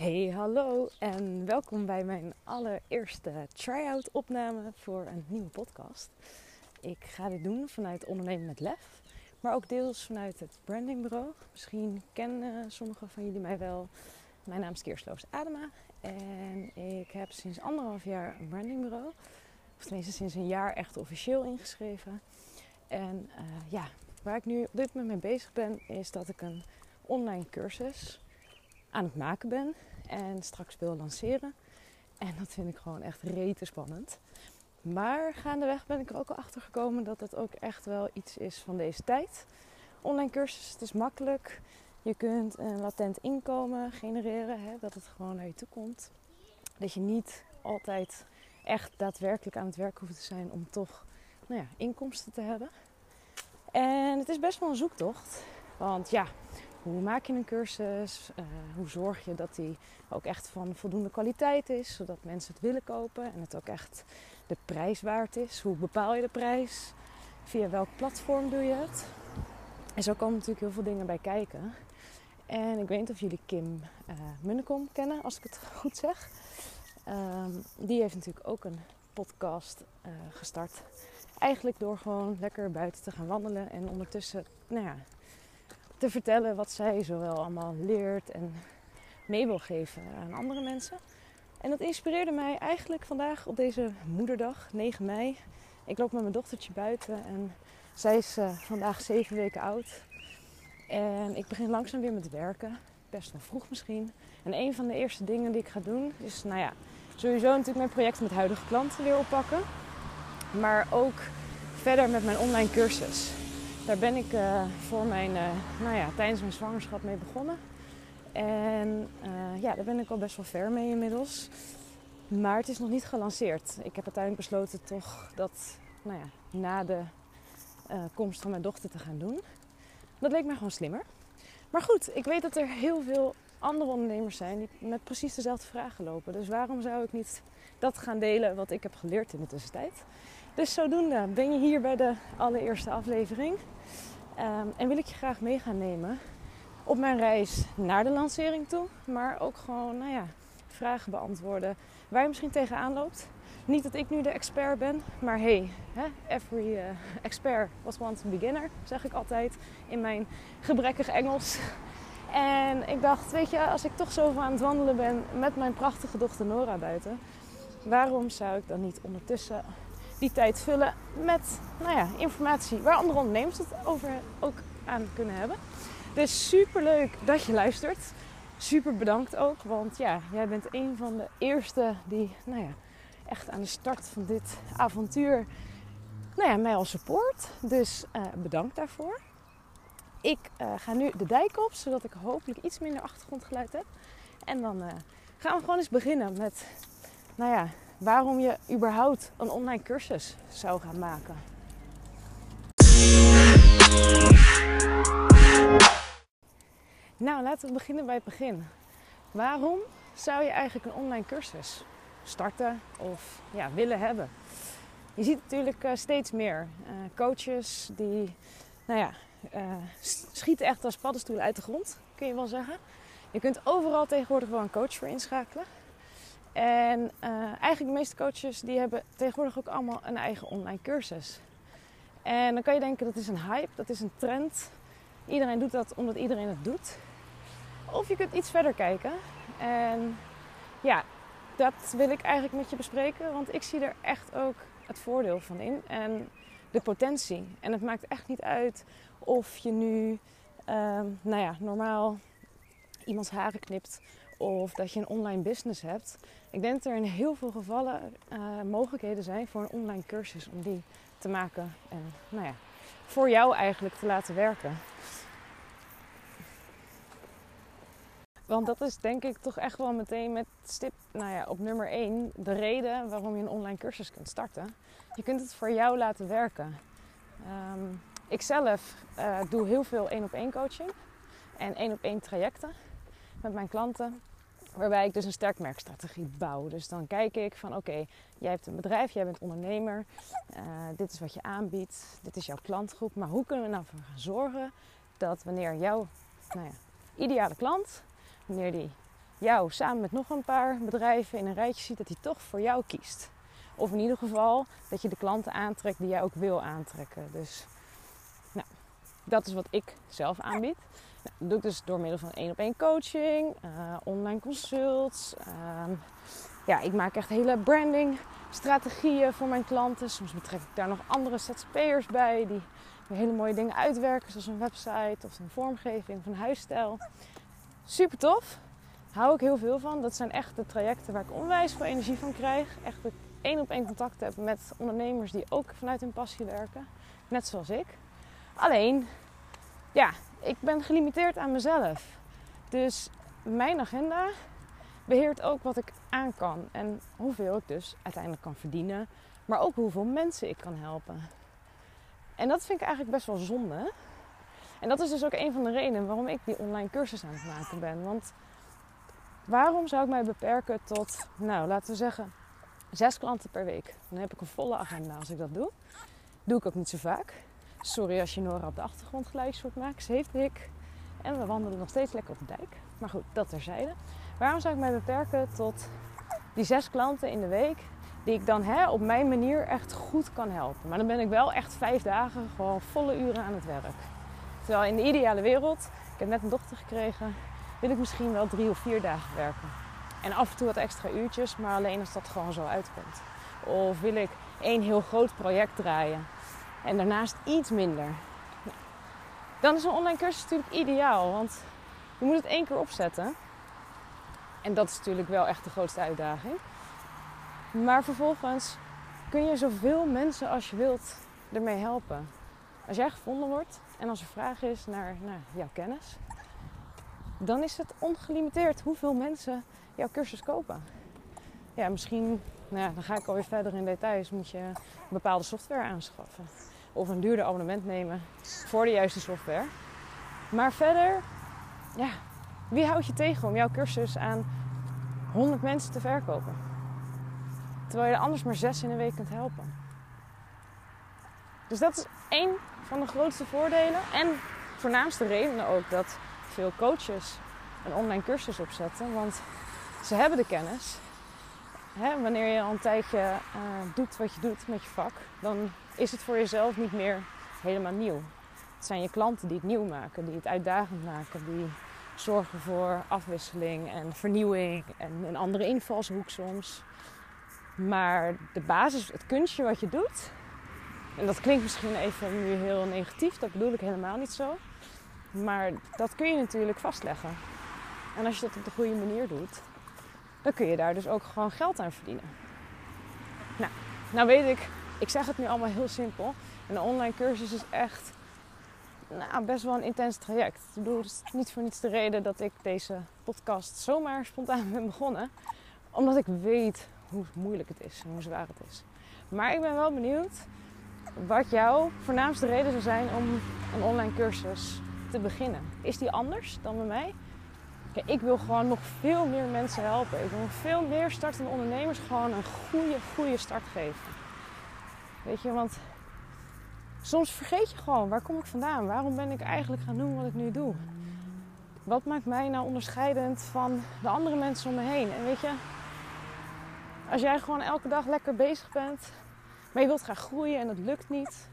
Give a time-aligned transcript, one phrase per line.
[0.00, 6.10] Hey, hallo en welkom bij mijn allereerste try-out opname voor een nieuwe podcast.
[6.80, 9.02] Ik ga dit doen vanuit Ondernemen met Lef,
[9.40, 11.32] maar ook deels vanuit het brandingbureau.
[11.50, 13.88] Misschien kennen sommigen van jullie mij wel.
[14.44, 15.70] Mijn naam is Keersloos Adema
[16.00, 19.12] en ik heb sinds anderhalf jaar een brandingbureau.
[19.76, 22.20] Of tenminste sinds een jaar echt officieel ingeschreven.
[22.88, 23.88] En uh, ja,
[24.22, 26.62] waar ik nu op dit moment mee bezig ben, is dat ik een
[27.02, 28.20] online cursus
[28.90, 29.74] aan het maken ben
[30.08, 31.54] en straks wil lanceren.
[32.18, 34.18] En dat vind ik gewoon echt rete spannend.
[34.80, 38.36] Maar gaandeweg ben ik er ook al achter gekomen dat het ook echt wel iets
[38.36, 39.46] is van deze tijd.
[40.00, 41.60] Online cursus, het is makkelijk.
[42.02, 46.10] Je kunt een latent inkomen genereren, hè, dat het gewoon naar je toe komt.
[46.78, 48.24] Dat je niet altijd
[48.64, 51.04] echt daadwerkelijk aan het werk hoeft te zijn om toch
[51.46, 52.70] nou ja, inkomsten te hebben.
[53.70, 55.44] En het is best wel een zoektocht.
[55.76, 56.26] Want ja,
[56.82, 58.30] hoe maak je een cursus?
[58.38, 58.44] Uh,
[58.76, 59.76] hoe zorg je dat die
[60.08, 64.04] ook echt van voldoende kwaliteit is, zodat mensen het willen kopen en het ook echt
[64.46, 65.60] de prijs waard is?
[65.60, 66.92] Hoe bepaal je de prijs?
[67.44, 69.06] Via welk platform doe je het?
[69.94, 71.74] En zo komen natuurlijk heel veel dingen bij kijken.
[72.46, 76.28] En ik weet niet of jullie Kim uh, Munnekom kennen, als ik het goed zeg.
[77.08, 78.78] Um, die heeft natuurlijk ook een
[79.12, 80.82] podcast uh, gestart.
[81.38, 84.96] Eigenlijk door gewoon lekker buiten te gaan wandelen en ondertussen, nou ja,
[86.00, 88.54] te vertellen wat zij zowel allemaal leert en
[89.26, 90.96] mee wil geven aan andere mensen.
[91.60, 95.36] En dat inspireerde mij eigenlijk vandaag op deze moederdag, 9 mei.
[95.84, 97.54] Ik loop met mijn dochtertje buiten en
[97.94, 100.02] zij is uh, vandaag 7 weken oud.
[100.88, 102.78] En ik begin langzaam weer met werken.
[103.10, 104.12] Best wel vroeg misschien.
[104.42, 106.72] En een van de eerste dingen die ik ga doen is, nou ja,
[107.16, 109.60] sowieso natuurlijk mijn project met huidige klanten weer oppakken.
[110.60, 111.20] Maar ook
[111.74, 113.39] verder met mijn online cursus.
[113.90, 115.48] Daar ben ik uh, voor mijn, uh,
[115.82, 117.58] nou ja, tijdens mijn zwangerschap mee begonnen.
[118.32, 121.48] En uh, ja, daar ben ik al best wel ver mee inmiddels.
[122.28, 123.78] Maar het is nog niet gelanceerd.
[123.82, 127.00] Ik heb uiteindelijk besloten toch dat nou ja, na de
[128.14, 129.40] komst van mijn dochter te gaan doen.
[130.18, 131.02] Dat leek mij gewoon slimmer.
[131.70, 135.66] Maar goed, ik weet dat er heel veel andere ondernemers zijn die met precies dezelfde
[135.66, 136.32] vragen lopen.
[136.32, 137.42] Dus waarom zou ik niet
[137.78, 140.04] dat gaan delen wat ik heb geleerd in de tussentijd?
[140.54, 143.56] Dus zodoende ben je hier bij de allereerste aflevering.
[144.38, 146.18] Um, en wil ik je graag mee gaan nemen
[146.84, 148.86] op mijn reis naar de lancering toe.
[149.04, 150.26] Maar ook gewoon, nou ja,
[150.66, 151.76] vragen beantwoorden
[152.08, 153.28] waar je misschien tegenaan loopt.
[153.64, 155.70] Niet dat ik nu de expert ben, maar hey,
[156.28, 156.82] every uh,
[157.22, 159.56] expert was once a beginner, zeg ik altijd
[159.88, 160.26] in mijn
[160.60, 161.58] gebrekkig Engels.
[162.32, 165.72] En ik dacht, weet je, als ik toch zo aan het wandelen ben met mijn
[165.72, 167.18] prachtige dochter Nora buiten,
[167.82, 169.64] waarom zou ik dan niet ondertussen
[170.20, 170.94] die tijd vullen
[171.24, 175.56] met nou ja, informatie waar andere ondernemers het over ook aan kunnen hebben.
[176.14, 177.98] Dus super leuk dat je luistert.
[178.56, 182.72] Super bedankt ook, want ja, jij bent een van de eerste die nou ja,
[183.28, 185.46] echt aan de start van dit avontuur
[186.36, 187.48] nou ja, mij al support.
[187.60, 189.20] Dus uh, bedankt daarvoor.
[190.20, 193.84] Ik uh, ga nu de dijk op, zodat ik hopelijk iets minder achtergrondgeluid heb.
[194.44, 194.86] En dan uh,
[195.36, 196.66] gaan we gewoon eens beginnen met
[197.34, 197.68] nou ja,
[198.00, 201.34] waarom je überhaupt een online cursus zou gaan maken.
[207.16, 208.66] Nou, laten we beginnen bij het begin.
[209.30, 209.78] Waarom
[210.14, 211.84] zou je eigenlijk een online cursus
[212.22, 214.30] starten of ja, willen hebben?
[215.14, 218.34] Je ziet natuurlijk uh, steeds meer uh, coaches die,
[218.84, 219.10] nou ja,
[219.54, 219.62] uh,
[220.32, 222.76] schieten echt als paddenstoelen uit de grond, kun je wel zeggen.
[223.30, 225.64] Je kunt overal tegenwoordig wel een coach voor inschakelen.
[226.52, 231.40] En uh, eigenlijk de meeste coaches die hebben tegenwoordig ook allemaal een eigen online cursus.
[232.22, 234.70] En dan kan je denken dat is een hype, dat is een trend.
[235.26, 236.98] Iedereen doet dat omdat iedereen het doet.
[237.92, 239.12] Of je kunt iets verder kijken.
[239.58, 240.18] En
[240.80, 241.04] ja,
[241.56, 243.32] dat wil ik eigenlijk met je bespreken.
[243.32, 244.56] Want ik zie er echt ook
[244.86, 245.82] het voordeel van in.
[245.86, 246.28] En
[246.70, 247.56] de potentie.
[247.60, 248.84] En het maakt echt niet uit
[249.18, 250.10] of je nu,
[250.68, 252.18] uh, nou ja, normaal
[253.04, 254.00] iemands haren knipt
[254.40, 256.18] of dat je een online business hebt.
[256.50, 260.48] Ik denk dat er in heel veel gevallen uh, mogelijkheden zijn voor een online cursus
[260.48, 260.82] om die
[261.18, 262.54] te maken en nou ja,
[263.06, 264.78] voor jou eigenlijk te laten werken.
[268.46, 271.88] Want dat is denk ik toch echt wel meteen met stip nou ja, op nummer
[271.88, 274.74] 1 de reden waarom je een online cursus kunt starten.
[275.14, 276.76] Je kunt het voor jou laten werken.
[277.72, 280.90] Um, ik zelf uh, doe heel veel één op één coaching
[281.56, 282.70] en één op één trajecten
[283.42, 284.20] met mijn klanten.
[284.74, 286.68] Waarbij ik dus een sterk merkstrategie bouw.
[286.68, 288.04] Dus dan kijk ik van oké,
[288.38, 290.04] jij hebt een bedrijf, jij bent ondernemer.
[290.56, 290.62] Uh,
[290.96, 293.14] dit is wat je aanbiedt, dit is jouw klantgroep.
[293.14, 294.72] Maar hoe kunnen we nou voor gaan zorgen
[295.16, 296.06] dat wanneer jouw
[296.48, 296.72] nou ja,
[297.16, 298.02] ideale klant,
[298.46, 298.90] wanneer die
[299.38, 302.60] jou samen met nog een paar bedrijven in een rijtje ziet, dat hij toch voor
[302.60, 303.30] jou kiest.
[303.74, 307.28] Of in ieder geval dat je de klanten aantrekt die jij ook wil aantrekken.
[307.32, 307.66] Dus
[309.30, 310.76] dat is wat ik zelf aanbied.
[311.22, 315.34] Nou, dat doe ik dus door middel van één op één coaching, uh, online consults.
[315.48, 315.96] Uh,
[316.66, 318.18] ja, ik maak echt hele branding
[318.50, 320.10] strategieën voor mijn klanten.
[320.10, 322.60] Soms betrek ik daar nog andere ZZP'ers bij die
[323.08, 326.98] hele mooie dingen uitwerken, zoals een website of een vormgeving of een huisstijl.
[327.84, 328.58] Super tof.
[329.12, 330.02] Hou ik heel veel van.
[330.02, 332.76] Dat zijn echt de trajecten waar ik onwijs veel energie van krijg.
[332.84, 336.86] Echt dat één op één contact heb met ondernemers die ook vanuit hun passie werken.
[337.28, 337.86] Net zoals ik.
[338.60, 339.08] Alleen,
[339.92, 340.10] ja,
[340.40, 342.06] ik ben gelimiteerd aan mezelf.
[342.68, 343.08] Dus
[343.42, 344.28] mijn agenda
[345.04, 349.08] beheert ook wat ik aan kan en hoeveel ik dus uiteindelijk kan verdienen,
[349.44, 351.28] maar ook hoeveel mensen ik kan helpen.
[352.36, 353.92] En dat vind ik eigenlijk best wel zonde.
[354.80, 357.32] En dat is dus ook een van de redenen waarom ik die online cursus aan
[357.32, 358.04] het maken ben.
[358.04, 358.32] Want
[359.44, 362.32] waarom zou ik mij beperken tot, nou laten we zeggen,
[362.90, 363.94] zes klanten per week?
[364.08, 365.70] Dan heb ik een volle agenda als ik dat doe.
[366.44, 367.34] Doe ik ook niet zo vaak.
[367.82, 370.02] Sorry als je Nora op de achtergrond hoort maken.
[370.02, 370.70] Ze heeft ik.
[371.22, 372.76] En we wandelen nog steeds lekker op de dijk.
[372.98, 373.92] Maar goed, dat terzijde.
[374.38, 375.88] Waarom zou ik mij beperken tot
[376.54, 377.78] die zes klanten in de week
[378.24, 380.88] die ik dan hè, op mijn manier echt goed kan helpen?
[380.88, 383.94] Maar dan ben ik wel echt vijf dagen gewoon volle uren aan het werk.
[384.64, 387.34] Terwijl in de ideale wereld, ik heb net een dochter gekregen,
[387.80, 389.68] wil ik misschien wel drie of vier dagen werken.
[390.22, 393.22] En af en toe wat extra uurtjes, maar alleen als dat gewoon zo uitkomt.
[393.64, 394.30] Of wil ik
[394.60, 396.26] één heel groot project draaien
[396.84, 398.08] en daarnaast iets minder.
[399.60, 401.62] Dan is een online cursus natuurlijk ideaal, want
[402.18, 403.34] je moet het één keer opzetten.
[404.62, 406.54] En dat is natuurlijk wel echt de grootste uitdaging.
[407.70, 408.76] Maar vervolgens
[409.30, 411.16] kun je zoveel mensen als je wilt
[411.52, 412.28] ermee helpen.
[412.88, 416.16] Als jij gevonden wordt en als er vraag is naar, naar jouw kennis,
[417.38, 420.82] dan is het ongelimiteerd hoeveel mensen jouw cursus kopen.
[421.74, 424.72] Ja, misschien, nou dan ga ik alweer verder in details, moet je
[425.08, 426.48] bepaalde software aanschaffen.
[426.92, 429.64] Of een duurder abonnement nemen voor de juiste software.
[430.48, 431.20] Maar verder,
[431.96, 432.08] ja,
[432.68, 434.44] wie houdt je tegen om jouw cursus aan
[435.32, 436.56] 100 mensen te verkopen?
[437.88, 439.74] Terwijl je er anders maar zes in een week kunt helpen.
[441.68, 442.50] Dus dat is één
[442.82, 444.00] van de grootste voordelen.
[444.12, 444.28] En
[444.76, 446.18] voornaamste redenen ook dat
[446.48, 447.38] veel coaches
[447.86, 449.14] een online cursus opzetten.
[449.14, 449.40] Want
[450.04, 450.98] ze hebben de kennis.
[451.92, 455.70] Hè, wanneer je al een tijdje uh, doet wat je doet met je vak, dan
[455.96, 457.22] is het voor jezelf niet meer
[457.62, 458.22] helemaal nieuw.
[458.76, 461.66] Het zijn je klanten die het nieuw maken, die het uitdagend maken, die
[462.14, 466.82] zorgen voor afwisseling en vernieuwing en een andere invalshoek soms.
[467.74, 470.30] Maar de basis, het kunstje wat je doet,
[471.16, 474.56] en dat klinkt misschien even nu heel negatief, dat bedoel ik helemaal niet zo.
[475.30, 477.36] Maar dat kun je natuurlijk vastleggen.
[478.18, 479.60] En als je dat op de goede manier doet,
[480.42, 482.24] dan kun je daar dus ook gewoon geld aan verdienen.
[483.58, 483.70] Nou,
[484.12, 486.34] nou weet ik, ik zeg het nu allemaal heel simpel.
[486.68, 488.12] En een online cursus is echt
[489.08, 490.56] nou, best wel een intens traject.
[490.56, 494.72] Ik bedoel, het is niet voor niets de reden dat ik deze podcast zomaar spontaan
[494.72, 495.30] ben begonnen.
[495.90, 498.84] Omdat ik weet hoe moeilijk het is en hoe zwaar het is.
[499.28, 500.32] Maar ik ben wel benieuwd
[501.26, 503.40] wat jouw voornaamste reden zou zijn om
[503.74, 505.60] een online cursus te beginnen.
[505.82, 507.14] Is die anders dan bij mij?
[507.92, 510.24] Ik wil gewoon nog veel meer mensen helpen.
[510.24, 514.00] Ik wil veel meer startende ondernemers gewoon een goede, goede start geven.
[515.24, 515.78] Weet je, want
[517.02, 518.86] soms vergeet je gewoon, waar kom ik vandaan?
[518.86, 520.74] Waarom ben ik eigenlijk gaan doen wat ik nu doe?
[521.84, 525.12] Wat maakt mij nou onderscheidend van de andere mensen om me heen?
[525.12, 525.50] En weet je,
[527.10, 529.12] als jij gewoon elke dag lekker bezig bent,
[529.72, 531.48] maar je wilt graag groeien en dat lukt niet.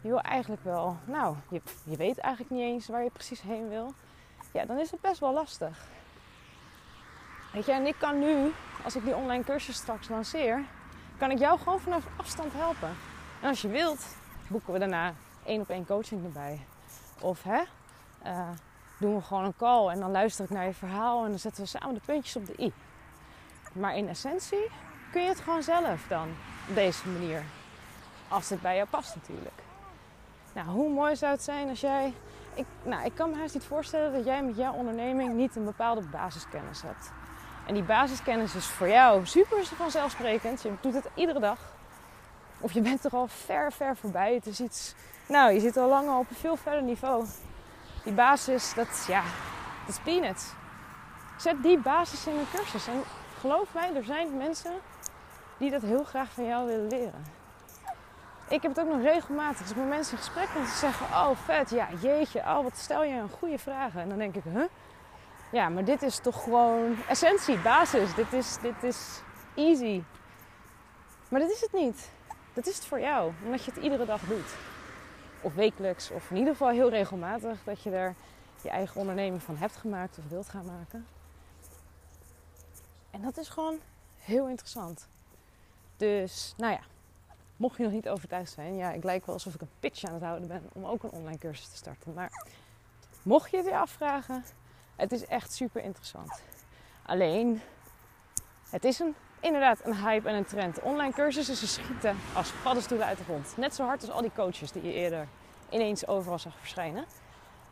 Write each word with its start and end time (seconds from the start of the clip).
Je 0.00 0.08
wil 0.08 0.20
eigenlijk 0.20 0.64
wel, 0.64 0.96
nou, 1.04 1.36
je, 1.48 1.60
je 1.84 1.96
weet 1.96 2.18
eigenlijk 2.18 2.54
niet 2.54 2.62
eens 2.62 2.88
waar 2.88 3.02
je 3.02 3.10
precies 3.10 3.40
heen 3.40 3.68
wil. 3.68 3.92
Ja, 4.52 4.64
dan 4.64 4.78
is 4.78 4.90
het 4.90 5.00
best 5.00 5.20
wel 5.20 5.32
lastig. 5.32 5.78
Weet 7.52 7.66
je, 7.66 7.72
en 7.72 7.86
ik 7.86 7.96
kan 7.98 8.18
nu, 8.18 8.52
als 8.84 8.96
ik 8.96 9.04
die 9.04 9.16
online 9.16 9.44
cursus 9.44 9.76
straks 9.76 10.08
lanceer, 10.08 10.64
kan 11.18 11.30
ik 11.30 11.38
jou 11.38 11.58
gewoon 11.58 11.80
vanaf 11.80 12.04
afstand 12.16 12.52
helpen. 12.52 12.96
En 13.40 13.48
als 13.48 13.62
je 13.62 13.68
wilt, 13.68 14.06
boeken 14.48 14.72
we 14.72 14.78
daarna 14.78 15.14
één 15.44 15.60
op 15.60 15.70
één 15.70 15.86
coaching 15.86 16.24
erbij. 16.24 16.60
Of 17.20 17.42
hè, 17.42 17.62
uh, 18.26 18.48
doen 18.98 19.14
we 19.16 19.22
gewoon 19.22 19.44
een 19.44 19.56
call 19.56 19.88
en 19.88 20.00
dan 20.00 20.10
luister 20.10 20.44
ik 20.44 20.50
naar 20.50 20.64
je 20.64 20.74
verhaal 20.74 21.24
en 21.24 21.30
dan 21.30 21.38
zetten 21.38 21.62
we 21.62 21.68
samen 21.68 21.94
de 21.94 22.00
puntjes 22.04 22.36
op 22.36 22.46
de 22.46 22.62
i. 22.62 22.72
Maar 23.72 23.96
in 23.96 24.08
essentie 24.08 24.70
kun 25.12 25.22
je 25.22 25.28
het 25.28 25.40
gewoon 25.40 25.62
zelf 25.62 26.06
dan 26.08 26.28
op 26.68 26.74
deze 26.74 27.08
manier. 27.08 27.42
Als 28.28 28.48
het 28.48 28.60
bij 28.60 28.76
jou 28.76 28.88
past 28.88 29.14
natuurlijk. 29.14 29.62
Nou, 30.52 30.68
hoe 30.68 30.90
mooi 30.90 31.16
zou 31.16 31.32
het 31.32 31.42
zijn 31.42 31.68
als 31.68 31.80
jij. 31.80 32.14
Ik, 32.54 32.66
nou, 32.82 33.04
ik 33.04 33.14
kan 33.14 33.30
me 33.30 33.36
haast 33.36 33.54
niet 33.54 33.64
voorstellen 33.64 34.12
dat 34.12 34.24
jij 34.24 34.42
met 34.42 34.56
jouw 34.56 34.72
onderneming 34.72 35.34
niet 35.34 35.56
een 35.56 35.64
bepaalde 35.64 36.02
basiskennis 36.10 36.82
hebt. 36.82 37.10
En 37.66 37.74
die 37.74 37.82
basiskennis 37.82 38.54
is 38.54 38.66
voor 38.66 38.88
jou 38.88 39.26
super 39.26 39.64
vanzelfsprekend. 39.64 40.62
Je 40.62 40.72
doet 40.80 40.94
het 40.94 41.08
iedere 41.14 41.40
dag. 41.40 41.58
Of 42.60 42.72
je 42.72 42.80
bent 42.80 43.04
er 43.04 43.10
al 43.10 43.26
ver, 43.26 43.72
ver 43.72 43.96
voorbij. 43.96 44.34
Het 44.34 44.46
is 44.46 44.60
iets. 44.60 44.94
Nou, 45.28 45.52
je 45.52 45.60
zit 45.60 45.76
al 45.76 45.88
lang 45.88 46.18
op 46.18 46.30
een 46.30 46.36
veel 46.36 46.56
verder 46.56 46.82
niveau. 46.82 47.24
Die 48.04 48.12
basis, 48.12 48.74
dat, 48.74 49.04
ja, 49.08 49.22
dat 49.86 49.94
is 49.94 49.98
peanuts. 49.98 50.52
Zet 51.36 51.62
die 51.62 51.78
basis 51.78 52.26
in 52.26 52.36
een 52.36 52.50
cursus. 52.54 52.86
En 52.86 53.02
geloof 53.40 53.74
mij, 53.74 53.94
er 53.94 54.04
zijn 54.04 54.36
mensen 54.36 54.72
die 55.56 55.70
dat 55.70 55.82
heel 55.82 56.04
graag 56.04 56.32
van 56.32 56.44
jou 56.44 56.66
willen 56.66 56.88
leren. 56.88 57.39
Ik 58.50 58.62
heb 58.62 58.76
het 58.76 58.80
ook 58.80 58.92
nog 58.92 59.02
regelmatig. 59.02 59.60
Als 59.60 59.70
ik 59.70 59.76
met 59.76 59.88
mensen 59.88 60.12
in 60.16 60.22
gesprek 60.22 60.48
ben, 60.54 60.66
ze 60.66 60.76
zeggen: 60.76 61.06
Oh, 61.06 61.30
vet, 61.36 61.70
ja, 61.70 61.88
jeetje, 62.00 62.40
oh, 62.40 62.62
wat 62.62 62.76
stel 62.76 63.04
je 63.04 63.14
een 63.14 63.28
goede 63.28 63.58
vragen. 63.58 64.00
En 64.00 64.08
dan 64.08 64.18
denk 64.18 64.34
ik: 64.34 64.42
Huh? 64.44 64.64
ja, 65.52 65.68
maar 65.68 65.84
dit 65.84 66.02
is 66.02 66.18
toch 66.18 66.42
gewoon 66.42 66.96
essentie, 67.08 67.58
basis. 67.58 68.14
Dit 68.14 68.32
is, 68.32 68.58
dit 68.62 68.82
is 68.82 69.22
easy. 69.54 70.02
Maar 71.28 71.40
dat 71.40 71.50
is 71.50 71.60
het 71.60 71.72
niet. 71.72 72.10
Dat 72.52 72.66
is 72.66 72.76
het 72.76 72.84
voor 72.84 73.00
jou, 73.00 73.32
omdat 73.44 73.64
je 73.64 73.70
het 73.70 73.82
iedere 73.82 74.04
dag 74.04 74.20
doet. 74.20 74.54
Of 75.40 75.54
wekelijks, 75.54 76.10
of 76.10 76.30
in 76.30 76.36
ieder 76.36 76.52
geval 76.52 76.68
heel 76.68 76.90
regelmatig 76.90 77.58
dat 77.64 77.82
je 77.82 77.90
er 77.90 78.14
je 78.62 78.70
eigen 78.70 79.00
onderneming 79.00 79.42
van 79.42 79.56
hebt 79.56 79.76
gemaakt 79.76 80.18
of 80.18 80.28
wilt 80.28 80.48
gaan 80.48 80.66
maken. 80.66 81.06
En 83.10 83.22
dat 83.22 83.36
is 83.36 83.48
gewoon 83.48 83.80
heel 84.18 84.48
interessant. 84.48 85.08
Dus, 85.96 86.54
nou 86.56 86.72
ja, 86.72 86.80
mocht 87.60 87.76
je 87.76 87.82
nog 87.82 87.92
niet 87.92 88.08
overtuigd 88.08 88.52
zijn, 88.52 88.76
ja, 88.76 88.90
ik 88.90 89.04
lijk 89.04 89.26
wel 89.26 89.34
alsof 89.34 89.54
ik 89.54 89.60
een 89.60 89.70
pitch 89.80 90.04
aan 90.04 90.14
het 90.14 90.22
houden 90.22 90.48
ben 90.48 90.70
om 90.72 90.84
ook 90.84 91.02
een 91.02 91.10
online 91.10 91.38
cursus 91.38 91.68
te 91.68 91.76
starten. 91.76 92.14
Maar 92.14 92.30
mocht 93.22 93.50
je 93.50 93.56
het 93.56 93.66
je 93.66 93.76
afvragen, 93.76 94.44
het 94.96 95.12
is 95.12 95.26
echt 95.26 95.52
super 95.52 95.82
interessant. 95.82 96.42
Alleen, 97.02 97.60
het 98.70 98.84
is 98.84 98.98
een, 98.98 99.14
inderdaad 99.40 99.84
een 99.84 99.96
hype 99.96 100.28
en 100.28 100.34
een 100.34 100.44
trend. 100.44 100.80
Online 100.80 101.12
cursussen, 101.12 101.56
ze 101.56 101.66
schieten 101.66 102.16
als 102.34 102.52
paddenstoelen 102.62 103.06
uit 103.06 103.18
de 103.18 103.24
grond. 103.24 103.56
Net 103.56 103.74
zo 103.74 103.84
hard 103.84 104.00
als 104.00 104.10
al 104.10 104.20
die 104.20 104.32
coaches 104.34 104.72
die 104.72 104.82
je 104.82 104.92
eerder 104.92 105.28
ineens 105.68 106.06
overal 106.06 106.38
zag 106.38 106.58
verschijnen. 106.58 107.04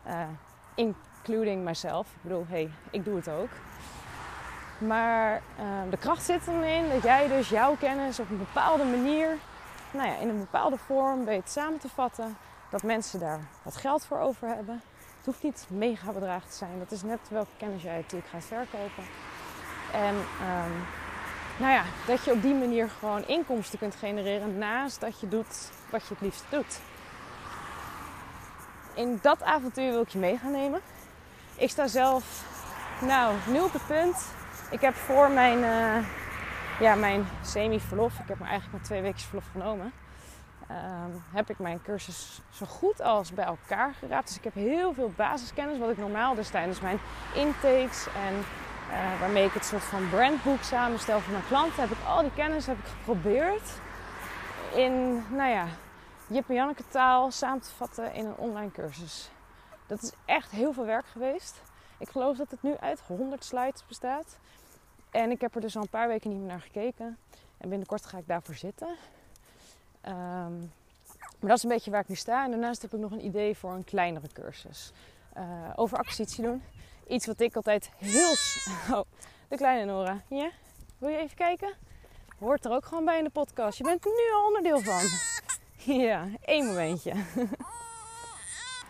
Uh, 0.06 0.22
including 0.74 1.64
myself. 1.64 2.06
Ik 2.06 2.22
bedoel, 2.22 2.44
hey, 2.48 2.70
ik 2.90 3.04
doe 3.04 3.16
het 3.16 3.28
ook. 3.28 3.50
Maar 4.78 5.42
uh, 5.60 5.90
de 5.90 5.96
kracht 5.96 6.22
zit 6.24 6.46
erin 6.46 6.88
dat 6.88 7.02
jij 7.02 7.28
dus 7.28 7.48
jouw 7.48 7.76
kennis 7.76 8.20
op 8.20 8.30
een 8.30 8.38
bepaalde 8.38 8.84
manier, 8.84 9.38
nou 9.90 10.08
ja, 10.08 10.16
in 10.16 10.28
een 10.28 10.38
bepaalde 10.38 10.76
vorm 10.76 11.24
weet 11.24 11.50
samen 11.50 11.78
te 11.78 11.88
vatten. 11.88 12.36
Dat 12.70 12.82
mensen 12.82 13.20
daar 13.20 13.40
wat 13.62 13.76
geld 13.76 14.04
voor 14.04 14.18
over 14.18 14.48
hebben. 14.48 14.82
Het 15.16 15.26
hoeft 15.26 15.42
niet 15.42 15.66
mega 15.70 16.12
bedragen 16.12 16.48
te 16.48 16.56
zijn. 16.56 16.78
Dat 16.78 16.90
is 16.90 17.02
net 17.02 17.20
welke 17.30 17.50
kennis 17.56 17.82
jij 17.82 17.96
natuurlijk 17.96 18.30
gaat 18.30 18.44
verkopen. 18.44 19.04
En 19.92 20.14
um, 20.14 20.86
nou 21.58 21.72
ja, 21.72 21.84
dat 22.06 22.24
je 22.24 22.32
op 22.32 22.42
die 22.42 22.54
manier 22.54 22.88
gewoon 22.88 23.26
inkomsten 23.26 23.78
kunt 23.78 23.94
genereren 23.94 24.58
naast 24.58 25.00
dat 25.00 25.20
je 25.20 25.28
doet 25.28 25.70
wat 25.90 26.02
je 26.02 26.14
het 26.14 26.22
liefst 26.22 26.44
doet. 26.50 26.80
In 28.94 29.18
dat 29.22 29.42
avontuur 29.42 29.90
wil 29.90 30.00
ik 30.00 30.08
je 30.08 30.18
mee 30.18 30.38
gaan 30.38 30.50
nemen. 30.50 30.80
Ik 31.56 31.70
sta 31.70 31.86
zelf, 31.86 32.44
nou, 33.00 33.34
nu 33.46 33.60
op 33.60 33.72
het 33.72 33.86
punt. 33.86 34.16
Ik 34.70 34.80
heb 34.80 34.94
voor 34.94 35.30
mijn, 35.30 35.58
uh, 35.58 36.06
ja, 36.80 36.94
mijn 36.94 37.26
semi-verlof, 37.42 38.18
ik 38.18 38.28
heb 38.28 38.38
me 38.38 38.44
eigenlijk 38.44 38.72
maar 38.72 38.84
twee 38.84 39.02
weken 39.02 39.20
verlof 39.20 39.44
genomen. 39.52 39.92
Um, 40.70 41.22
heb 41.32 41.50
ik 41.50 41.58
mijn 41.58 41.82
cursus 41.82 42.40
zo 42.50 42.66
goed 42.66 43.00
als 43.00 43.32
bij 43.32 43.44
elkaar 43.44 43.94
geraapt. 43.94 44.26
Dus 44.26 44.36
ik 44.36 44.44
heb 44.44 44.54
heel 44.54 44.92
veel 44.94 45.12
basiskennis, 45.16 45.78
wat 45.78 45.90
ik 45.90 45.98
normaal 45.98 46.34
dus 46.34 46.48
tijdens 46.48 46.80
mijn 46.80 46.98
intakes 47.34 48.06
en 48.06 48.34
uh, 48.90 49.20
waarmee 49.20 49.44
ik 49.44 49.52
het 49.52 49.64
soort 49.64 49.82
van 49.82 50.08
brandboek 50.08 50.62
samenstel 50.62 51.20
voor 51.20 51.32
mijn 51.32 51.46
klanten, 51.46 51.80
heb 51.80 51.90
ik 51.90 52.06
al 52.06 52.22
die 52.22 52.34
kennis 52.34 52.66
heb 52.66 52.78
ik 52.78 52.86
geprobeerd 52.86 53.70
in, 54.74 55.24
nou 55.30 55.50
ja, 55.50 55.66
Jip 56.26 56.48
en 56.48 56.54
Janneke 56.54 56.88
taal 56.88 57.30
samen 57.30 57.60
te 57.60 57.70
vatten 57.76 58.14
in 58.14 58.26
een 58.26 58.36
online 58.36 58.70
cursus. 58.70 59.30
Dat 59.86 60.02
is 60.02 60.12
echt 60.24 60.50
heel 60.50 60.72
veel 60.72 60.86
werk 60.86 61.06
geweest. 61.06 61.62
Ik 61.98 62.08
geloof 62.08 62.36
dat 62.36 62.50
het 62.50 62.62
nu 62.62 62.76
uit 62.76 63.00
100 63.06 63.44
slides 63.44 63.86
bestaat. 63.86 64.38
En 65.10 65.30
ik 65.30 65.40
heb 65.40 65.54
er 65.54 65.60
dus 65.60 65.76
al 65.76 65.82
een 65.82 65.88
paar 65.88 66.08
weken 66.08 66.30
niet 66.30 66.38
meer 66.38 66.48
naar 66.48 66.60
gekeken. 66.60 67.18
En 67.58 67.68
binnenkort 67.68 68.06
ga 68.06 68.18
ik 68.18 68.26
daarvoor 68.26 68.54
zitten. 68.54 68.88
Um, 70.06 70.72
maar 71.38 71.48
dat 71.48 71.56
is 71.56 71.62
een 71.62 71.68
beetje 71.68 71.90
waar 71.90 72.00
ik 72.00 72.08
nu 72.08 72.14
sta. 72.14 72.44
En 72.44 72.50
daarnaast 72.50 72.82
heb 72.82 72.92
ik 72.92 73.00
nog 73.00 73.10
een 73.10 73.24
idee 73.24 73.56
voor 73.56 73.72
een 73.72 73.84
kleinere 73.84 74.28
cursus. 74.32 74.92
Uh, 75.36 75.42
over 75.76 75.98
acquisitie 75.98 76.44
doen. 76.44 76.62
Iets 77.06 77.26
wat 77.26 77.40
ik 77.40 77.56
altijd 77.56 77.90
heel... 77.96 78.34
Oh, 78.96 79.04
de 79.48 79.56
kleine 79.56 79.84
Nora. 79.84 80.20
Ja? 80.28 80.50
Wil 80.98 81.08
je 81.08 81.16
even 81.16 81.36
kijken? 81.36 81.74
Hoort 82.38 82.64
er 82.64 82.70
ook 82.70 82.84
gewoon 82.84 83.04
bij 83.04 83.18
in 83.18 83.24
de 83.24 83.30
podcast. 83.30 83.78
Je 83.78 83.84
bent 83.84 84.04
er 84.04 84.10
nu 84.10 84.34
al 84.34 84.46
onderdeel 84.46 84.80
van. 84.80 85.02
Ja, 85.94 86.28
één 86.44 86.66
momentje. 86.66 87.12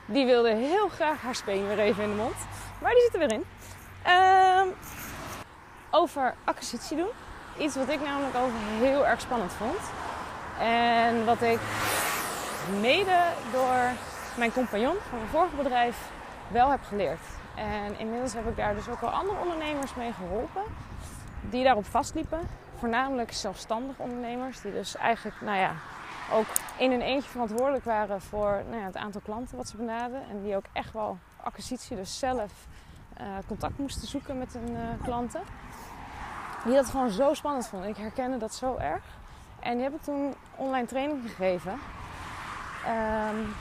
Die 0.07 0.27
wilde 0.27 0.55
heel 0.55 0.89
graag 0.89 1.21
haar 1.21 1.35
speen 1.35 1.67
weer 1.67 1.79
even 1.79 2.03
in 2.03 2.11
de 2.11 2.17
mond. 2.17 2.37
Maar 2.83 2.93
die 2.93 3.03
zit 3.03 3.13
er 3.13 3.19
weer 3.19 3.33
in. 3.33 3.45
Um, 4.13 4.75
over 5.90 6.35
acquisitie 6.45 6.97
doen. 6.97 7.11
Iets 7.59 7.76
wat 7.76 7.88
ik 7.88 8.00
namelijk 8.00 8.37
ook 8.37 8.50
heel 8.78 9.07
erg 9.07 9.21
spannend 9.21 9.52
vond. 9.52 9.78
En 10.59 11.25
wat 11.25 11.42
ik 11.42 11.59
mede 12.80 13.18
door 13.52 13.90
mijn 14.37 14.52
compagnon 14.52 14.97
van 15.09 15.18
mijn 15.18 15.30
vorige 15.30 15.57
bedrijf 15.57 16.11
wel 16.49 16.71
heb 16.71 16.85
geleerd. 16.85 17.21
En 17.54 17.99
inmiddels 17.99 18.33
heb 18.33 18.49
ik 18.49 18.57
daar 18.57 18.75
dus 18.75 18.88
ook 18.88 19.00
al 19.00 19.11
andere 19.11 19.38
ondernemers 19.38 19.95
mee 19.95 20.12
geholpen. 20.12 20.62
Die 21.40 21.64
daarop 21.64 21.87
vastliepen. 21.87 22.40
Voornamelijk 22.78 23.33
zelfstandig 23.33 23.97
ondernemers. 23.99 24.61
Die 24.61 24.73
dus 24.73 24.97
eigenlijk, 24.97 25.40
nou 25.40 25.59
ja, 25.59 25.73
ook 26.33 26.47
in 26.76 26.90
hun 26.90 27.00
eentje 27.00 27.30
verantwoordelijk 27.30 27.85
waren 27.85 28.21
voor 28.21 28.62
nou 28.68 28.80
ja, 28.80 28.87
het 28.87 28.97
aantal 28.97 29.21
klanten 29.25 29.57
wat 29.57 29.68
ze 29.68 29.76
benaderden. 29.76 30.28
En 30.30 30.42
die 30.42 30.57
ook 30.57 30.66
echt 30.73 30.92
wel 30.92 31.18
acquisitie, 31.42 31.97
dus 31.97 32.18
zelf 32.18 32.52
uh, 33.21 33.26
contact 33.47 33.78
moesten 33.78 34.09
zoeken 34.09 34.38
met 34.38 34.52
hun 34.52 34.71
uh, 34.71 34.78
klanten. 35.04 35.40
Die 36.65 36.75
dat 36.75 36.87
gewoon 36.87 37.11
zo 37.11 37.35
spannend 37.35 37.69
vonden. 37.69 37.88
Ik 37.88 37.97
herkende 37.97 38.37
dat 38.37 38.55
zo 38.55 38.77
erg. 38.77 39.03
En 39.61 39.75
die 39.75 39.83
heb 39.83 39.95
ik 39.95 40.03
toen 40.03 40.35
online 40.57 40.87
training 40.87 41.23
gegeven. 41.23 41.73
Um, 41.73 43.55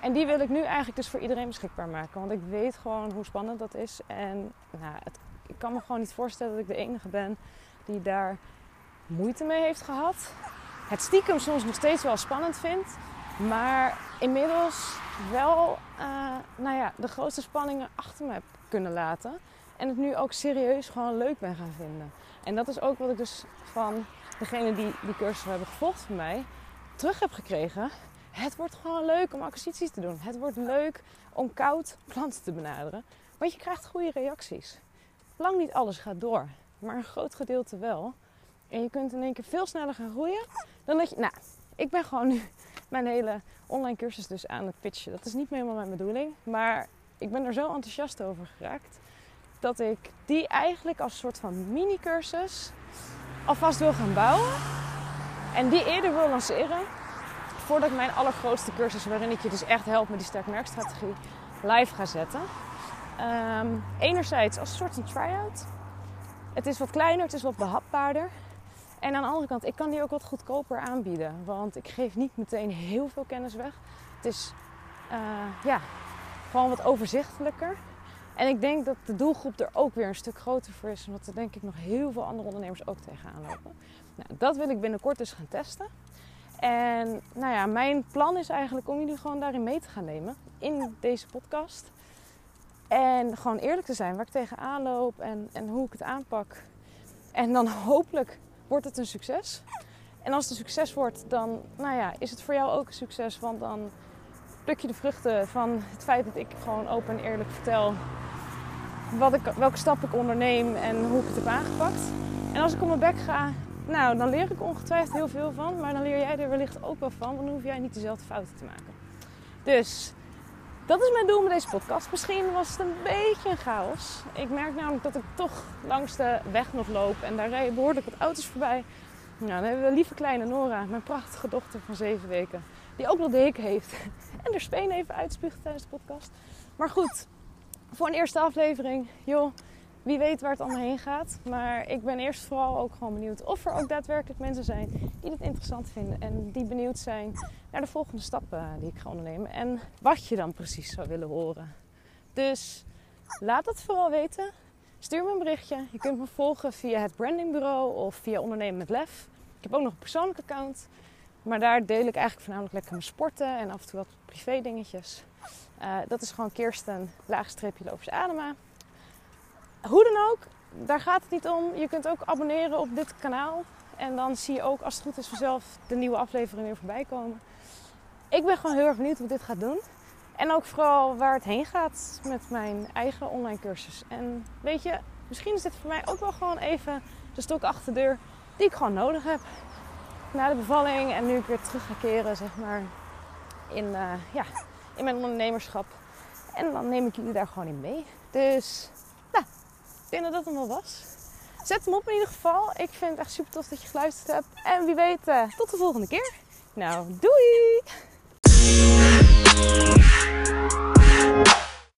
en 0.00 0.12
die 0.12 0.26
wil 0.26 0.40
ik 0.40 0.48
nu 0.48 0.62
eigenlijk 0.62 0.96
dus 0.96 1.08
voor 1.08 1.20
iedereen 1.20 1.46
beschikbaar 1.46 1.88
maken. 1.88 2.20
Want 2.20 2.32
ik 2.32 2.40
weet 2.48 2.76
gewoon 2.76 3.12
hoe 3.12 3.24
spannend 3.24 3.58
dat 3.58 3.74
is. 3.74 4.00
En 4.06 4.52
nou, 4.70 4.94
het, 5.04 5.18
ik 5.46 5.54
kan 5.58 5.72
me 5.72 5.80
gewoon 5.80 6.00
niet 6.00 6.12
voorstellen 6.12 6.52
dat 6.52 6.62
ik 6.62 6.66
de 6.66 6.74
enige 6.74 7.08
ben 7.08 7.36
die 7.84 8.02
daar 8.02 8.36
moeite 9.06 9.44
mee 9.44 9.62
heeft 9.62 9.82
gehad. 9.82 10.32
Het 10.88 11.02
stiekem 11.02 11.38
soms 11.38 11.64
nog 11.64 11.74
steeds 11.74 12.02
wel 12.02 12.16
spannend 12.16 12.58
vindt. 12.58 12.96
Maar 13.36 13.98
inmiddels 14.20 14.96
wel 15.30 15.78
uh, 15.98 16.04
nou 16.56 16.76
ja, 16.76 16.92
de 16.96 17.08
grootste 17.08 17.42
spanningen 17.42 17.88
achter 17.94 18.26
me 18.26 18.32
heb 18.32 18.42
kunnen 18.68 18.92
laten. 18.92 19.38
En 19.82 19.88
het 19.88 19.96
nu 19.96 20.16
ook 20.16 20.32
serieus 20.32 20.88
gewoon 20.88 21.16
leuk 21.16 21.38
ben 21.38 21.54
gaan 21.54 21.72
vinden. 21.76 22.12
En 22.44 22.54
dat 22.54 22.68
is 22.68 22.80
ook 22.80 22.98
wat 22.98 23.10
ik 23.10 23.16
dus 23.16 23.44
van 23.62 24.04
degene 24.38 24.74
die 24.74 24.92
die 25.02 25.16
cursus 25.16 25.44
hebben 25.44 25.66
gevolgd 25.66 26.00
van 26.00 26.16
mij 26.16 26.44
terug 26.96 27.20
heb 27.20 27.30
gekregen. 27.30 27.90
Het 28.30 28.56
wordt 28.56 28.74
gewoon 28.74 29.04
leuk 29.04 29.34
om 29.34 29.42
acquisities 29.42 29.90
te 29.90 30.00
doen. 30.00 30.18
Het 30.20 30.38
wordt 30.38 30.56
leuk 30.56 31.02
om 31.32 31.54
koud 31.54 31.96
klanten 32.08 32.42
te 32.42 32.52
benaderen. 32.52 33.04
Want 33.38 33.52
je 33.52 33.58
krijgt 33.58 33.86
goede 33.86 34.10
reacties. 34.10 34.78
Lang 35.36 35.58
niet 35.58 35.72
alles 35.72 35.98
gaat 35.98 36.20
door, 36.20 36.48
maar 36.78 36.96
een 36.96 37.04
groot 37.04 37.34
gedeelte 37.34 37.78
wel. 37.78 38.14
En 38.68 38.82
je 38.82 38.90
kunt 38.90 39.12
in 39.12 39.22
één 39.22 39.32
keer 39.32 39.44
veel 39.44 39.66
sneller 39.66 39.94
gaan 39.94 40.10
groeien 40.10 40.46
dan 40.84 40.96
dat 40.96 41.10
je. 41.10 41.16
Nou, 41.16 41.32
ik 41.76 41.90
ben 41.90 42.04
gewoon 42.04 42.28
nu 42.28 42.42
mijn 42.88 43.06
hele 43.06 43.40
online 43.66 43.96
cursus 43.96 44.26
dus 44.26 44.46
aan 44.46 44.66
het 44.66 44.80
pitchen. 44.80 45.12
Dat 45.12 45.24
is 45.26 45.32
niet 45.32 45.50
meer 45.50 45.60
helemaal 45.60 45.86
mijn 45.86 45.96
bedoeling. 45.96 46.34
Maar 46.42 46.88
ik 47.18 47.30
ben 47.30 47.44
er 47.44 47.52
zo 47.52 47.74
enthousiast 47.74 48.22
over 48.22 48.46
geraakt. 48.56 49.00
Dat 49.62 49.80
ik 49.80 49.98
die 50.24 50.48
eigenlijk 50.48 51.00
als 51.00 51.18
soort 51.18 51.38
van 51.38 51.72
mini-cursus 51.72 52.70
alvast 53.44 53.78
wil 53.78 53.92
gaan 53.92 54.14
bouwen. 54.14 54.50
En 55.54 55.68
die 55.68 55.84
eerder 55.84 56.14
wil 56.14 56.28
lanceren 56.28 56.80
voordat 57.56 57.90
ik 57.90 57.96
mijn 57.96 58.12
allergrootste 58.12 58.72
cursus, 58.76 59.04
waarin 59.04 59.30
ik 59.30 59.40
je 59.40 59.48
dus 59.48 59.64
echt 59.64 59.84
help 59.84 60.08
met 60.08 60.18
die 60.18 60.26
sterk 60.26 60.46
merkstrategie, 60.46 61.14
live 61.62 61.94
ga 61.94 62.06
zetten. 62.06 62.40
Um, 63.60 63.84
enerzijds 63.98 64.58
als 64.58 64.76
soort 64.76 64.94
van 64.94 65.04
try-out. 65.04 65.66
Het 66.54 66.66
is 66.66 66.78
wat 66.78 66.90
kleiner, 66.90 67.24
het 67.24 67.34
is 67.34 67.42
wat 67.42 67.56
behapbaarder. 67.56 68.30
En 68.98 69.14
aan 69.14 69.22
de 69.22 69.28
andere 69.28 69.46
kant, 69.46 69.64
ik 69.64 69.74
kan 69.74 69.90
die 69.90 70.02
ook 70.02 70.10
wat 70.10 70.24
goedkoper 70.24 70.78
aanbieden. 70.78 71.42
Want 71.44 71.76
ik 71.76 71.88
geef 71.88 72.16
niet 72.16 72.36
meteen 72.36 72.70
heel 72.70 73.08
veel 73.08 73.24
kennis 73.26 73.54
weg. 73.54 73.74
Het 74.16 74.24
is 74.24 74.52
uh, 75.12 75.18
ja, 75.64 75.80
gewoon 76.50 76.68
wat 76.68 76.84
overzichtelijker. 76.84 77.76
En 78.36 78.48
ik 78.48 78.60
denk 78.60 78.84
dat 78.84 78.96
de 79.04 79.16
doelgroep 79.16 79.60
er 79.60 79.68
ook 79.72 79.94
weer 79.94 80.06
een 80.06 80.14
stuk 80.14 80.38
groter 80.38 80.72
voor 80.72 80.90
is. 80.90 81.06
Omdat 81.06 81.26
er 81.26 81.34
denk 81.34 81.54
ik 81.56 81.62
nog 81.62 81.76
heel 81.76 82.12
veel 82.12 82.24
andere 82.24 82.46
ondernemers 82.46 82.86
ook 82.86 82.98
tegenaan 82.98 83.42
lopen. 83.42 83.76
Nou, 84.14 84.28
dat 84.38 84.56
wil 84.56 84.68
ik 84.68 84.80
binnenkort 84.80 85.18
dus 85.18 85.32
gaan 85.32 85.48
testen. 85.48 85.86
En 86.58 87.20
nou 87.34 87.52
ja, 87.52 87.66
mijn 87.66 88.04
plan 88.12 88.36
is 88.36 88.48
eigenlijk 88.48 88.88
om 88.88 88.98
jullie 88.98 89.16
gewoon 89.16 89.40
daarin 89.40 89.62
mee 89.62 89.80
te 89.80 89.88
gaan 89.88 90.04
nemen. 90.04 90.36
In 90.58 90.96
deze 91.00 91.26
podcast. 91.26 91.90
En 92.88 93.36
gewoon 93.36 93.58
eerlijk 93.58 93.86
te 93.86 93.94
zijn 93.94 94.16
waar 94.16 94.26
ik 94.26 94.32
tegenaan 94.32 94.82
loop 94.82 95.20
en, 95.20 95.48
en 95.52 95.68
hoe 95.68 95.86
ik 95.86 95.92
het 95.92 96.02
aanpak. 96.02 96.62
En 97.32 97.52
dan 97.52 97.68
hopelijk 97.68 98.38
wordt 98.66 98.84
het 98.84 98.98
een 98.98 99.06
succes. 99.06 99.62
En 100.22 100.32
als 100.32 100.42
het 100.42 100.52
een 100.52 100.64
succes 100.64 100.94
wordt, 100.94 101.24
dan 101.28 101.60
nou 101.76 101.96
ja, 101.96 102.14
is 102.18 102.30
het 102.30 102.42
voor 102.42 102.54
jou 102.54 102.70
ook 102.70 102.86
een 102.86 102.92
succes. 102.92 103.38
Want 103.38 103.60
dan 103.60 103.90
pluk 104.64 104.80
je 104.80 104.86
de 104.86 104.94
vruchten 104.94 105.48
van 105.48 105.82
het 105.90 106.04
feit 106.04 106.24
dat 106.24 106.36
ik 106.36 106.46
gewoon 106.62 106.88
open 106.88 107.18
en 107.18 107.24
eerlijk 107.24 107.50
vertel 107.50 107.94
wat 109.18 109.34
ik, 109.34 109.40
welke 109.56 109.76
stap 109.76 110.02
ik 110.02 110.14
onderneem 110.14 110.76
en 110.76 111.04
hoe 111.04 111.20
ik 111.20 111.26
het 111.26 111.34
heb 111.34 111.46
aangepakt. 111.46 112.00
En 112.52 112.62
als 112.62 112.72
ik 112.72 112.82
op 112.82 112.88
mijn 112.88 113.00
bek 113.00 113.18
ga, 113.18 113.52
nou, 113.86 114.16
dan 114.16 114.28
leer 114.28 114.50
ik 114.50 114.62
ongetwijfeld 114.62 115.12
heel 115.12 115.28
veel 115.28 115.52
van. 115.52 115.80
Maar 115.80 115.92
dan 115.92 116.02
leer 116.02 116.18
jij 116.18 116.38
er 116.38 116.48
wellicht 116.48 116.82
ook 116.82 117.00
wel 117.00 117.10
van. 117.10 117.28
Want 117.28 117.46
dan 117.46 117.48
hoef 117.48 117.62
jij 117.62 117.78
niet 117.78 117.94
dezelfde 117.94 118.24
fouten 118.24 118.54
te 118.58 118.64
maken. 118.64 118.92
Dus 119.62 120.12
dat 120.86 121.02
is 121.02 121.10
mijn 121.12 121.26
doel 121.26 121.42
met 121.42 121.52
deze 121.52 121.68
podcast. 121.68 122.10
Misschien 122.10 122.52
was 122.52 122.68
het 122.68 122.80
een 122.80 122.94
beetje 123.02 123.50
een 123.50 123.56
chaos. 123.56 124.22
Ik 124.32 124.50
merk 124.50 124.74
namelijk 124.74 125.02
dat 125.02 125.14
ik 125.14 125.22
toch 125.34 125.64
langs 125.86 126.16
de 126.16 126.38
weg 126.50 126.72
nog 126.72 126.88
loop. 126.88 127.16
En 127.20 127.36
daar 127.36 127.48
rijden 127.48 127.74
behoorlijk 127.74 128.04
wat 128.06 128.18
auto's 128.18 128.46
voorbij. 128.46 128.84
Nou, 129.38 129.52
dan 129.52 129.64
hebben 129.64 129.84
we 129.84 129.94
lieve 129.94 130.14
kleine 130.14 130.44
Nora, 130.44 130.84
mijn 130.84 131.02
prachtige 131.02 131.48
dochter 131.48 131.80
van 131.86 131.94
zeven 131.94 132.28
weken. 132.28 132.64
Die 133.02 133.10
ook 133.10 133.18
nog 133.18 133.30
de 133.30 133.38
hik 133.38 133.56
heeft. 133.56 133.92
En 134.44 134.52
er 134.52 134.60
speen 134.60 134.90
even 134.90 135.14
uitspuugt 135.14 135.62
tijdens 135.62 135.82
de 135.82 135.88
podcast. 135.88 136.30
Maar 136.76 136.90
goed, 136.90 137.26
voor 137.92 138.06
een 138.06 138.14
eerste 138.14 138.40
aflevering. 138.40 139.06
Joh, 139.24 139.52
wie 140.02 140.18
weet 140.18 140.40
waar 140.40 140.50
het 140.50 140.60
allemaal 140.60 140.80
heen 140.80 140.98
gaat. 140.98 141.38
Maar 141.48 141.88
ik 141.88 142.02
ben 142.02 142.18
eerst 142.18 142.44
vooral 142.44 142.78
ook 142.78 142.92
gewoon 142.94 143.14
benieuwd 143.14 143.44
of 143.44 143.66
er 143.66 143.72
ook 143.72 143.88
daadwerkelijk 143.88 144.40
mensen 144.40 144.64
zijn 144.64 145.10
die 145.20 145.30
het 145.30 145.40
interessant 145.40 145.90
vinden. 145.90 146.20
En 146.20 146.50
die 146.50 146.64
benieuwd 146.64 146.98
zijn 146.98 147.32
naar 147.70 147.80
de 147.80 147.86
volgende 147.86 148.22
stappen 148.22 148.76
die 148.80 148.88
ik 148.88 148.98
ga 148.98 149.08
ondernemen. 149.10 149.50
En 149.50 149.80
wat 150.00 150.26
je 150.26 150.36
dan 150.36 150.52
precies 150.52 150.90
zou 150.90 151.08
willen 151.08 151.28
horen. 151.28 151.74
Dus 152.32 152.84
laat 153.38 153.66
het 153.66 153.80
vooral 153.80 154.10
weten. 154.10 154.50
Stuur 154.98 155.24
me 155.24 155.32
een 155.32 155.38
berichtje. 155.38 155.84
Je 155.90 155.98
kunt 155.98 156.18
me 156.18 156.26
volgen 156.26 156.72
via 156.72 157.00
het 157.00 157.16
brandingbureau 157.16 157.96
of 157.96 158.14
via 158.14 158.40
Ondernemen 158.40 158.78
met 158.78 158.90
Lef. 158.90 159.28
Ik 159.56 159.62
heb 159.62 159.74
ook 159.74 159.82
nog 159.82 159.92
een 159.92 159.98
persoonlijk 159.98 160.38
account. 160.38 160.88
Maar 161.42 161.58
daar 161.58 161.86
deel 161.86 162.06
ik 162.06 162.14
eigenlijk 162.14 162.40
voornamelijk 162.40 162.72
lekker 162.72 162.90
mijn 162.90 163.02
sporten 163.02 163.58
en 163.58 163.70
af 163.70 163.80
en 163.80 163.86
toe 163.86 163.98
wat 163.98 164.08
privé 164.24 164.60
dingetjes. 164.60 165.24
Uh, 165.82 165.96
dat 166.08 166.22
is 166.22 166.30
gewoon 166.30 166.52
Kirsten, 166.52 167.10
laagstreepje 167.26 167.84
Lovers 167.84 168.10
Adema. 168.10 168.54
Hoe 169.82 170.04
dan 170.04 170.30
ook, 170.30 170.38
daar 170.86 171.00
gaat 171.00 171.22
het 171.22 171.30
niet 171.30 171.46
om. 171.46 171.74
Je 171.74 171.88
kunt 171.88 172.08
ook 172.08 172.22
abonneren 172.24 172.78
op 172.78 172.88
dit 172.94 173.14
kanaal. 173.18 173.64
En 173.96 174.16
dan 174.16 174.36
zie 174.36 174.54
je 174.54 174.62
ook, 174.62 174.80
als 174.80 174.94
het 174.94 175.02
goed 175.02 175.18
is, 175.18 175.26
vanzelf 175.26 175.64
de 175.86 175.96
nieuwe 175.96 176.16
aflevering 176.16 176.66
weer 176.66 176.76
voorbij 176.76 177.04
komen. 177.08 177.40
Ik 178.28 178.44
ben 178.44 178.56
gewoon 178.56 178.76
heel 178.76 178.86
erg 178.86 178.96
benieuwd 178.96 179.18
hoe 179.18 179.28
dit 179.28 179.42
ga 179.42 179.54
doen. 179.54 179.80
En 180.36 180.52
ook 180.52 180.64
vooral 180.64 181.16
waar 181.16 181.34
het 181.34 181.44
heen 181.44 181.64
gaat 181.64 182.20
met 182.24 182.50
mijn 182.50 182.88
eigen 182.92 183.30
online 183.30 183.58
cursus. 183.58 184.02
En 184.08 184.46
weet 184.60 184.82
je, 184.82 184.98
misschien 185.28 185.54
is 185.54 185.62
dit 185.62 185.74
voor 185.80 185.90
mij 185.90 186.02
ook 186.04 186.20
wel 186.20 186.32
gewoon 186.32 186.58
even 186.58 187.02
de 187.34 187.40
stok 187.40 187.62
achter 187.62 187.94
de 187.94 188.00
deur 188.00 188.18
die 188.56 188.66
ik 188.66 188.72
gewoon 188.72 188.92
nodig 188.92 189.24
heb. 189.24 189.40
Na 190.32 190.48
de 190.48 190.54
bevalling 190.54 191.12
en 191.12 191.26
nu 191.26 191.36
ik 191.36 191.46
weer 191.46 191.60
terug 191.60 191.86
ga 191.86 191.94
keren, 192.00 192.36
zeg 192.36 192.56
maar, 192.56 192.82
in, 193.68 193.84
uh, 193.84 194.12
ja, 194.32 194.44
in 194.94 195.04
mijn 195.04 195.16
ondernemerschap. 195.16 195.86
En 196.54 196.72
dan 196.72 196.88
neem 196.88 197.06
ik 197.06 197.16
jullie 197.16 197.32
daar 197.32 197.46
gewoon 197.46 197.68
in 197.68 197.80
mee. 197.80 198.06
Dus, 198.30 198.90
nou, 199.32 199.44
ik 200.04 200.10
denk 200.10 200.22
dat 200.22 200.32
dat 200.32 200.44
hem 200.44 200.54
wel 200.54 200.68
was. 200.68 201.04
Zet 201.64 201.84
hem 201.84 201.94
op 201.94 202.06
in 202.08 202.12
ieder 202.12 202.28
geval. 202.28 202.70
Ik 202.76 202.90
vind 202.90 203.10
het 203.10 203.20
echt 203.20 203.32
super 203.32 203.52
tof 203.52 203.68
dat 203.68 203.82
je 203.82 203.88
geluisterd 203.88 204.32
hebt. 204.32 204.46
En 204.64 204.84
wie 204.84 204.94
weet, 204.94 205.28
uh, 205.28 205.42
tot 205.56 205.70
de 205.70 205.76
volgende 205.76 206.06
keer. 206.06 206.32
Nou, 206.74 207.06
doei! 207.20 207.82